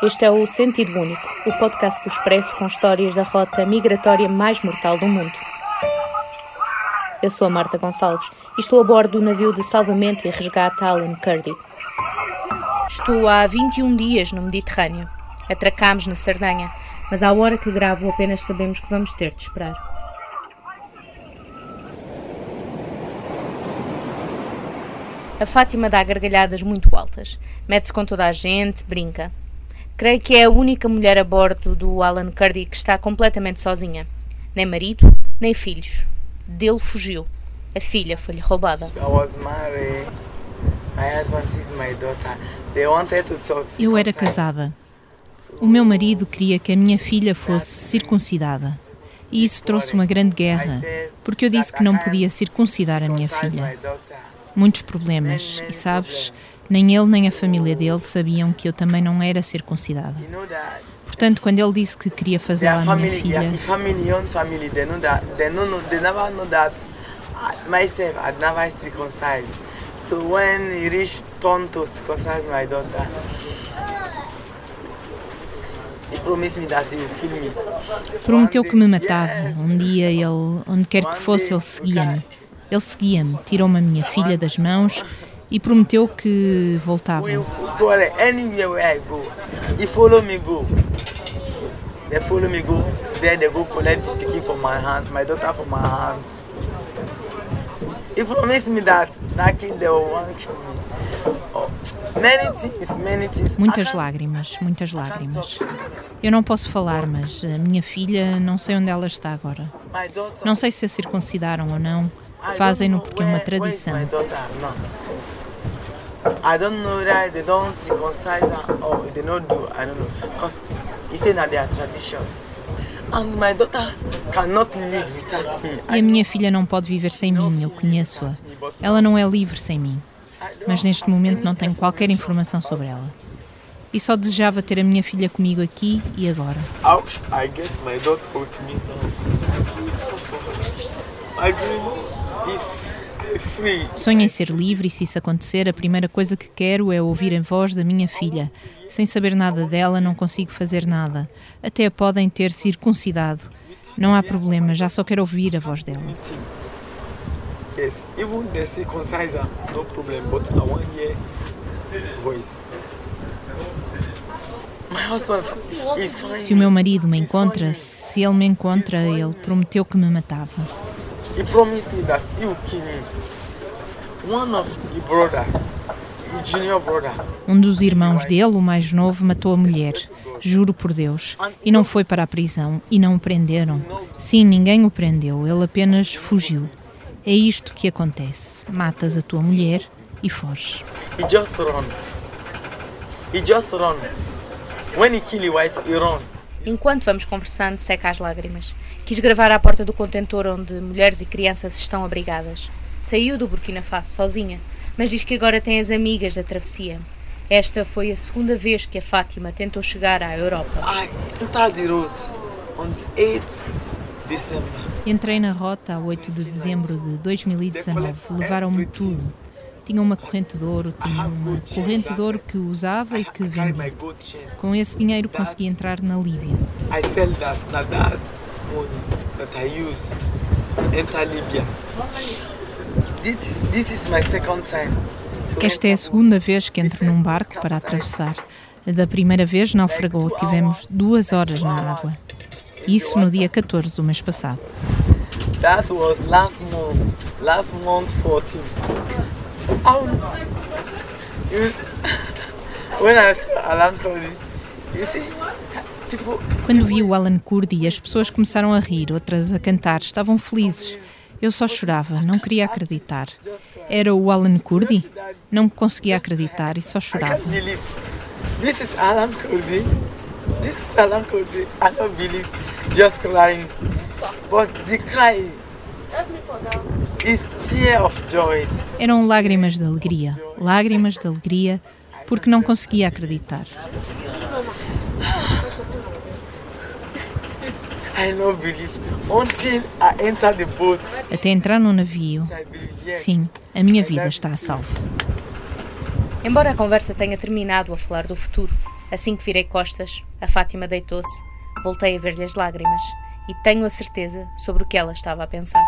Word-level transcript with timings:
Este 0.00 0.24
é 0.24 0.30
o 0.30 0.46
Sentido 0.46 0.96
Único, 0.96 1.28
o 1.44 1.52
podcast 1.54 2.00
do 2.04 2.08
Expresso 2.08 2.54
com 2.54 2.68
histórias 2.68 3.16
da 3.16 3.24
rota 3.24 3.66
migratória 3.66 4.28
mais 4.28 4.62
mortal 4.62 4.96
do 4.96 5.08
mundo. 5.08 5.32
Eu 7.20 7.28
sou 7.30 7.48
a 7.48 7.50
Marta 7.50 7.76
Gonçalves 7.78 8.30
e 8.56 8.60
estou 8.60 8.80
a 8.80 8.84
bordo 8.84 9.18
do 9.18 9.24
navio 9.24 9.52
de 9.52 9.64
salvamento 9.64 10.24
e 10.24 10.30
resgate 10.30 10.84
Alan 10.84 11.16
Kurdi. 11.16 11.52
Estou 12.88 13.26
há 13.26 13.44
21 13.44 13.96
dias 13.96 14.30
no 14.30 14.42
Mediterrâneo. 14.42 15.08
Atracámos 15.50 16.06
na 16.06 16.14
Sardanha, 16.14 16.70
mas 17.10 17.20
à 17.20 17.32
hora 17.32 17.58
que 17.58 17.72
gravo 17.72 18.08
apenas 18.08 18.42
sabemos 18.42 18.78
que 18.78 18.88
vamos 18.88 19.12
ter 19.14 19.34
de 19.34 19.42
esperar. 19.42 19.74
A 25.40 25.44
Fátima 25.44 25.90
dá 25.90 26.04
gargalhadas 26.04 26.62
muito 26.62 26.88
altas, 26.94 27.36
mete-se 27.66 27.92
com 27.92 28.04
toda 28.04 28.26
a 28.26 28.32
gente, 28.32 28.84
brinca. 28.84 29.32
Creio 29.98 30.20
que 30.20 30.36
é 30.36 30.44
a 30.44 30.48
única 30.48 30.88
mulher 30.88 31.18
a 31.18 31.24
bordo 31.24 31.74
do 31.74 32.04
Alan 32.04 32.30
Kurdi 32.30 32.66
que 32.66 32.76
está 32.76 32.96
completamente 32.96 33.60
sozinha. 33.60 34.06
Nem 34.54 34.64
marido, 34.64 35.12
nem 35.40 35.52
filhos. 35.52 36.06
Dele 36.46 36.78
fugiu. 36.78 37.26
A 37.74 37.80
filha 37.80 38.16
foi-lhe 38.16 38.40
roubada. 38.40 38.88
Eu 43.76 43.96
era 43.96 44.12
casada. 44.12 44.72
O 45.60 45.66
meu 45.66 45.84
marido 45.84 46.24
queria 46.24 46.60
que 46.60 46.72
a 46.72 46.76
minha 46.76 46.96
filha 46.96 47.34
fosse 47.34 47.66
circuncidada. 47.66 48.78
E 49.32 49.42
isso 49.44 49.64
trouxe 49.64 49.94
uma 49.94 50.06
grande 50.06 50.36
guerra, 50.36 50.80
porque 51.24 51.44
eu 51.44 51.50
disse 51.50 51.72
que 51.72 51.82
não 51.82 51.98
podia 51.98 52.30
circuncidar 52.30 53.02
a 53.02 53.08
minha 53.08 53.28
filha. 53.28 53.76
Muitos 54.54 54.82
problemas, 54.82 55.60
e 55.68 55.72
sabes, 55.72 56.32
nem 56.68 56.94
ele 56.94 57.06
nem 57.06 57.28
a 57.28 57.30
família 57.30 57.74
dele 57.74 57.98
sabiam 57.98 58.52
que 58.52 58.68
eu 58.68 58.72
também 58.72 59.02
não 59.02 59.22
era 59.22 59.42
circuncidada. 59.42 60.14
Portanto, 61.04 61.40
quando 61.40 61.58
ele 61.58 61.72
disse 61.72 61.96
que 61.96 62.10
queria 62.10 62.38
fazer 62.38 62.66
à 62.66 62.78
minha 62.94 63.10
filha. 63.10 63.50
myself 67.68 68.16
I 68.16 68.32
never 68.40 68.70
circumcised. 68.70 69.48
So 70.08 70.20
when 70.20 70.70
he 70.70 70.88
reached 70.88 71.24
turn 71.40 71.68
to 71.68 71.86
circumcise 71.86 72.44
my 72.46 72.66
daughter, 72.66 73.06
he 76.10 76.18
promised 76.18 76.58
me 76.58 76.66
that 76.66 76.90
he 76.90 76.96
would 76.96 77.14
kill 77.20 77.30
me. 77.30 77.50
Prometeu 78.24 78.64
que 78.64 78.74
me 78.74 78.88
matava. 78.88 79.54
Um 79.58 79.76
dia 79.76 80.10
ele, 80.10 80.62
onde 80.66 80.88
quer 80.88 81.04
que 81.04 81.16
fosse, 81.16 81.52
ele 81.52 81.60
seguia-me. 81.60 82.24
Ele 82.70 82.80
seguia-me, 82.80 83.38
tirou-me 83.46 83.78
a 83.78 83.82
minha 83.82 84.04
filha 84.04 84.36
das 84.36 84.58
mãos 84.58 85.02
e 85.50 85.58
prometeu 85.58 86.06
que 86.08 86.80
voltava. 86.84 87.26
He 89.78 89.86
follow 89.86 90.22
me 90.22 90.38
go. 90.38 90.64
They 92.10 92.20
follow 92.20 92.48
me 92.48 92.62
go. 92.62 92.82
There 93.20 93.36
they 93.36 93.48
go 93.48 93.64
collect 93.64 94.04
the 94.04 94.12
picking 94.14 94.42
from 94.42 94.60
my 94.60 94.78
hand, 94.78 95.10
my 95.10 95.24
daughter 95.24 95.52
from 95.52 95.68
my 95.70 95.80
hands. 95.80 96.26
He 98.16 98.24
promised 98.24 98.68
me 98.68 98.80
that 98.80 99.10
they 99.58 99.88
will 99.88 100.10
want 100.10 100.28
me. 100.28 100.34
Oh, 101.54 101.70
many 102.20 102.50
things, 102.56 102.96
many 102.96 103.28
things. 103.28 103.56
Muitas 103.58 103.92
lágrimas, 103.92 104.56
muitas 104.60 104.92
lágrimas. 104.92 105.58
Eu 106.22 106.32
não 106.32 106.42
posso 106.42 106.70
falar, 106.70 107.06
mas 107.06 107.44
a 107.44 107.58
minha 107.58 107.82
filha 107.82 108.40
não 108.40 108.58
sei 108.58 108.76
onde 108.76 108.90
ela 108.90 109.06
está 109.06 109.32
agora. 109.32 109.70
Não 110.44 110.54
sei 110.54 110.70
se 110.70 110.84
a 110.84 110.88
circuncidaram 110.88 111.68
ou 111.70 111.78
não. 111.78 112.10
Fazem-no 112.56 113.00
porque 113.00 113.22
é 113.22 113.26
uma 113.26 113.40
tradição. 113.40 113.94
I 116.24 116.58
don't 116.58 116.82
know 116.82 117.04
that 117.04 117.32
they 117.32 117.42
don't 117.42 117.72
circumcise 117.72 118.42
her 118.42 118.74
or 118.82 119.06
they 119.14 119.22
don't 119.22 119.48
do, 119.48 119.68
I 119.74 119.86
don't 119.86 119.98
know. 119.98 120.08
Because 120.20 120.60
he 121.10 121.16
said 121.16 121.36
that 121.36 121.50
they 121.50 121.58
are 121.58 121.68
tradition. 121.68 122.20
And 123.12 123.36
my 123.36 123.54
daughter 123.54 123.94
cannot 124.32 124.74
live 124.76 125.14
without 125.14 125.62
me. 125.62 125.70
E 125.88 125.98
a 125.98 126.02
minha 126.02 126.24
filha 126.24 126.50
não 126.50 126.66
pode 126.66 126.88
viver 126.88 127.12
sem 127.12 127.32
mim, 127.32 127.62
eu 127.62 127.70
conheço-a. 127.70 128.34
Ela 128.82 129.00
não 129.00 129.16
é 129.16 129.24
livre 129.26 129.58
sem 129.58 129.78
mim. 129.78 130.02
Mas 130.66 130.82
neste 130.82 131.08
momento 131.08 131.44
não 131.44 131.54
tenho 131.54 131.74
qualquer 131.74 132.10
informação 132.10 132.60
sobre 132.60 132.88
ela. 132.88 133.08
E 133.92 133.98
só 133.98 134.16
desejava 134.16 134.60
ter 134.60 134.78
a 134.78 134.84
minha 134.84 135.02
filha 135.02 135.28
comigo 135.30 135.62
aqui 135.62 136.02
e 136.16 136.28
agora. 136.28 136.58
I 137.32 137.48
get 137.48 137.70
my 137.84 137.98
daughter 137.98 138.20
with 138.34 138.60
me 138.66 138.74
now. 138.74 138.98
I 141.40 141.52
dream 141.52 141.82
if 142.54 142.87
Sonho 143.94 144.22
em 144.22 144.28
ser 144.28 144.50
livre 144.50 144.88
e 144.88 144.90
se 144.90 145.04
isso 145.04 145.18
acontecer, 145.18 145.68
a 145.68 145.72
primeira 145.72 146.08
coisa 146.08 146.36
que 146.36 146.48
quero 146.48 146.92
é 146.92 147.00
ouvir 147.00 147.34
a 147.36 147.40
voz 147.40 147.74
da 147.74 147.84
minha 147.84 148.08
filha. 148.08 148.50
Sem 148.88 149.06
saber 149.06 149.34
nada 149.34 149.66
dela, 149.66 150.00
não 150.00 150.14
consigo 150.14 150.50
fazer 150.50 150.86
nada. 150.86 151.28
Até 151.62 151.86
a 151.86 151.90
podem 151.90 152.28
ter 152.28 152.50
circuncidado. 152.50 153.42
Não 153.96 154.14
há 154.14 154.22
problema, 154.22 154.74
já 154.74 154.88
só 154.88 155.02
quero 155.02 155.22
ouvir 155.22 155.56
a 155.56 155.60
voz 155.60 155.82
dela. 155.82 156.02
Yes, 157.76 158.06
even 158.16 158.42
the 158.52 158.66
circumciser, 158.66 159.44
no 159.74 159.84
problem, 159.84 160.22
but 160.30 160.50
I 160.50 160.58
want 160.58 160.84
hear 160.96 161.14
voice. 162.22 162.48
Se 166.38 166.54
o 166.54 166.56
meu 166.56 166.70
marido 166.70 167.06
me 167.06 167.18
encontra, 167.18 167.72
se 167.74 168.22
ele 168.22 168.34
me 168.34 168.46
encontra, 168.46 168.98
ele 169.02 169.32
prometeu 169.32 169.84
que 169.84 169.96
me 169.96 170.08
matava. 170.08 170.87
He 171.38 171.44
promised 171.44 171.92
me 171.92 172.02
that 172.02 172.20
he 172.40 172.46
would 172.46 172.58
kill 172.68 172.80
me. 172.80 173.00
One 174.28 174.52
of 174.56 174.68
the 174.92 175.00
brother, 175.06 175.44
the 176.32 176.42
junior 176.42 176.80
brother. 176.80 177.12
Um 177.46 177.60
dos 177.60 177.80
irmãos 177.80 178.24
dele, 178.24 178.56
o 178.56 178.60
mais 178.60 178.92
novo, 178.92 179.24
matou 179.24 179.54
a 179.54 179.56
mulher. 179.56 179.94
Juro 180.40 180.74
por 180.74 180.92
Deus. 180.92 181.36
E 181.64 181.70
não 181.70 181.84
foi 181.84 182.02
para 182.02 182.24
a 182.24 182.26
prisão. 182.26 182.82
E 182.90 182.98
não 182.98 183.14
o 183.14 183.20
prenderam. 183.20 183.80
Sim, 184.18 184.44
ninguém 184.44 184.84
o 184.84 184.90
prendeu. 184.90 185.46
Ele 185.46 185.62
apenas 185.64 186.12
fugiu. 186.12 186.68
É 187.24 187.32
isto 187.32 187.72
que 187.72 187.86
acontece. 187.86 188.64
Matas 188.68 189.16
a 189.16 189.22
tua 189.22 189.40
mulher 189.40 189.82
e 190.20 190.28
foges. 190.28 190.82
He 191.18 191.28
just 191.28 191.56
run. 191.56 191.84
He 193.32 193.44
just 193.46 193.72
run. 193.72 193.96
When 194.96 195.14
he 195.14 195.20
kill 195.20 195.44
your 195.44 195.54
wife, 195.54 195.78
he 195.86 195.94
run. 195.94 196.18
Enquanto 196.66 197.04
vamos 197.04 197.24
conversando, 197.24 197.78
seca 197.78 198.10
as 198.10 198.18
lágrimas. 198.18 198.74
Quis 199.04 199.20
gravar 199.20 199.50
à 199.50 199.58
porta 199.58 199.84
do 199.84 199.92
contentor 199.92 200.46
onde 200.46 200.74
mulheres 200.80 201.20
e 201.20 201.24
crianças 201.24 201.78
estão 201.78 202.04
abrigadas. 202.04 202.70
Saiu 203.00 203.38
do 203.38 203.48
Burkina 203.48 203.80
Faso 203.80 204.10
sozinha, 204.10 204.60
mas 204.96 205.08
diz 205.08 205.24
que 205.24 205.34
agora 205.34 205.60
tem 205.60 205.80
as 205.80 205.90
amigas 205.90 206.34
da 206.34 206.42
travessia. 206.42 207.00
Esta 207.48 207.84
foi 207.84 208.10
a 208.10 208.16
segunda 208.16 208.54
vez 208.54 208.84
que 208.84 208.98
a 208.98 209.02
Fátima 209.02 209.52
tentou 209.52 209.82
chegar 209.82 210.22
à 210.22 210.36
Europa. 210.36 210.80
Entrei 215.06 215.40
na 215.40 215.52
rota 215.52 215.94
a 215.94 215.98
8 215.98 216.30
de 216.30 216.44
dezembro 216.44 216.98
de 216.98 217.18
2019. 217.18 218.14
Levaram-me 218.30 218.84
tudo 218.84 219.32
tinha 219.88 220.02
uma 220.02 220.16
corrente 220.16 220.58
de 220.58 220.64
ouro, 220.64 220.92
tinha 221.00 221.26
uma 221.26 221.60
corrente 221.74 222.12
de 222.12 222.20
ouro 222.20 222.38
que 222.46 222.58
usava 222.58 223.18
e 223.18 223.24
que 223.24 223.42
vendia. 223.44 223.90
Com 224.60 224.74
esse 224.74 224.98
dinheiro 224.98 225.30
consegui 225.30 225.66
entrar 225.66 226.02
na 226.02 226.18
Líbia. 226.18 226.54
Esta 235.62 235.88
é 235.88 235.92
a 235.92 235.96
segunda 235.96 236.38
vez 236.38 236.68
que 236.68 236.80
entro 236.82 237.06
num 237.06 237.22
barco 237.22 237.58
para 237.62 237.78
atravessar. 237.78 238.36
Da 238.86 239.06
primeira 239.06 239.46
vez 239.46 239.74
naufragou, 239.74 240.30
tivemos 240.36 240.86
duas 240.90 241.32
horas 241.32 241.62
na 241.62 241.92
água. 241.92 242.16
Isso 242.86 243.18
no 243.18 243.30
dia 243.30 243.48
14 243.48 243.96
do 243.96 244.02
mês 244.02 244.20
passado. 244.20 244.60
That 245.62 245.90
was 245.90 246.20
last 246.26 246.62
month, 246.70 247.14
last 247.42 247.74
month 247.84 248.10
14. 248.22 248.60
Quando 256.66 256.84
vi 256.84 257.02
o 257.02 257.14
Alan 257.14 257.38
Kurdi, 257.38 257.86
as 257.86 257.98
pessoas 257.98 258.28
começaram 258.28 258.74
a 258.74 258.80
rir, 258.80 259.10
outras 259.12 259.50
a 259.52 259.58
cantar, 259.58 260.02
estavam 260.02 260.38
felizes. 260.38 260.98
Eu 261.40 261.50
só 261.50 261.66
chorava, 261.66 262.20
não 262.20 262.38
queria 262.38 262.66
acreditar. 262.66 263.28
Era 263.88 264.14
o 264.14 264.30
Alan 264.30 264.58
Kurdi? 264.58 265.10
Não 265.50 265.68
conseguia 265.70 266.16
acreditar 266.16 266.76
e 266.76 266.82
só 266.82 267.00
chorava. 267.00 267.42
This 268.60 268.80
is 268.80 268.98
Alan 268.98 269.32
Kurdi. 269.32 269.84
This 270.60 270.76
is 270.76 270.98
Alan 270.98 271.24
Kurdi. 271.24 271.66
I 271.80 271.90
don't 271.96 272.14
believe. 272.16 272.48
Just 272.94 273.20
crying. 273.20 273.66
But 274.50 274.68
the 274.86 274.98
cry 274.98 275.48
eram 278.98 279.26
lágrimas 279.26 279.76
de 279.76 279.84
alegria, 279.84 280.40
lágrimas 280.58 281.14
de 281.14 281.26
alegria, 281.26 281.80
porque 282.26 282.48
não 282.48 282.62
conseguia 282.62 283.08
acreditar. 283.08 283.66
Até 291.32 291.48
entrar 291.50 291.78
no 291.78 291.92
navio. 291.92 292.44
Sim, 293.14 293.48
a 293.74 293.82
minha 293.82 294.02
vida 294.02 294.26
está 294.26 294.48
a 294.48 294.56
salvo. 294.56 294.92
Embora 296.44 296.70
a 296.70 296.74
conversa 296.74 297.14
tenha 297.14 297.36
terminado 297.36 297.92
a 297.92 297.96
falar 297.96 298.26
do 298.26 298.34
futuro, 298.34 298.72
Assim 299.10 299.36
que 299.36 299.44
virei 299.44 299.64
costas, 299.64 300.22
a 300.38 300.46
Fátima 300.46 300.86
deitou-se. 300.86 301.42
Voltei 301.82 302.16
a 302.16 302.20
ver-lhe 302.20 302.44
as 302.44 302.54
lágrimas 302.54 303.00
e 303.48 303.54
tenho 303.62 303.86
a 303.86 303.90
certeza 303.90 304.46
sobre 304.56 304.82
o 304.82 304.86
que 304.86 304.98
ela 304.98 305.12
estava 305.12 305.44
a 305.44 305.46
pensar. 305.46 305.84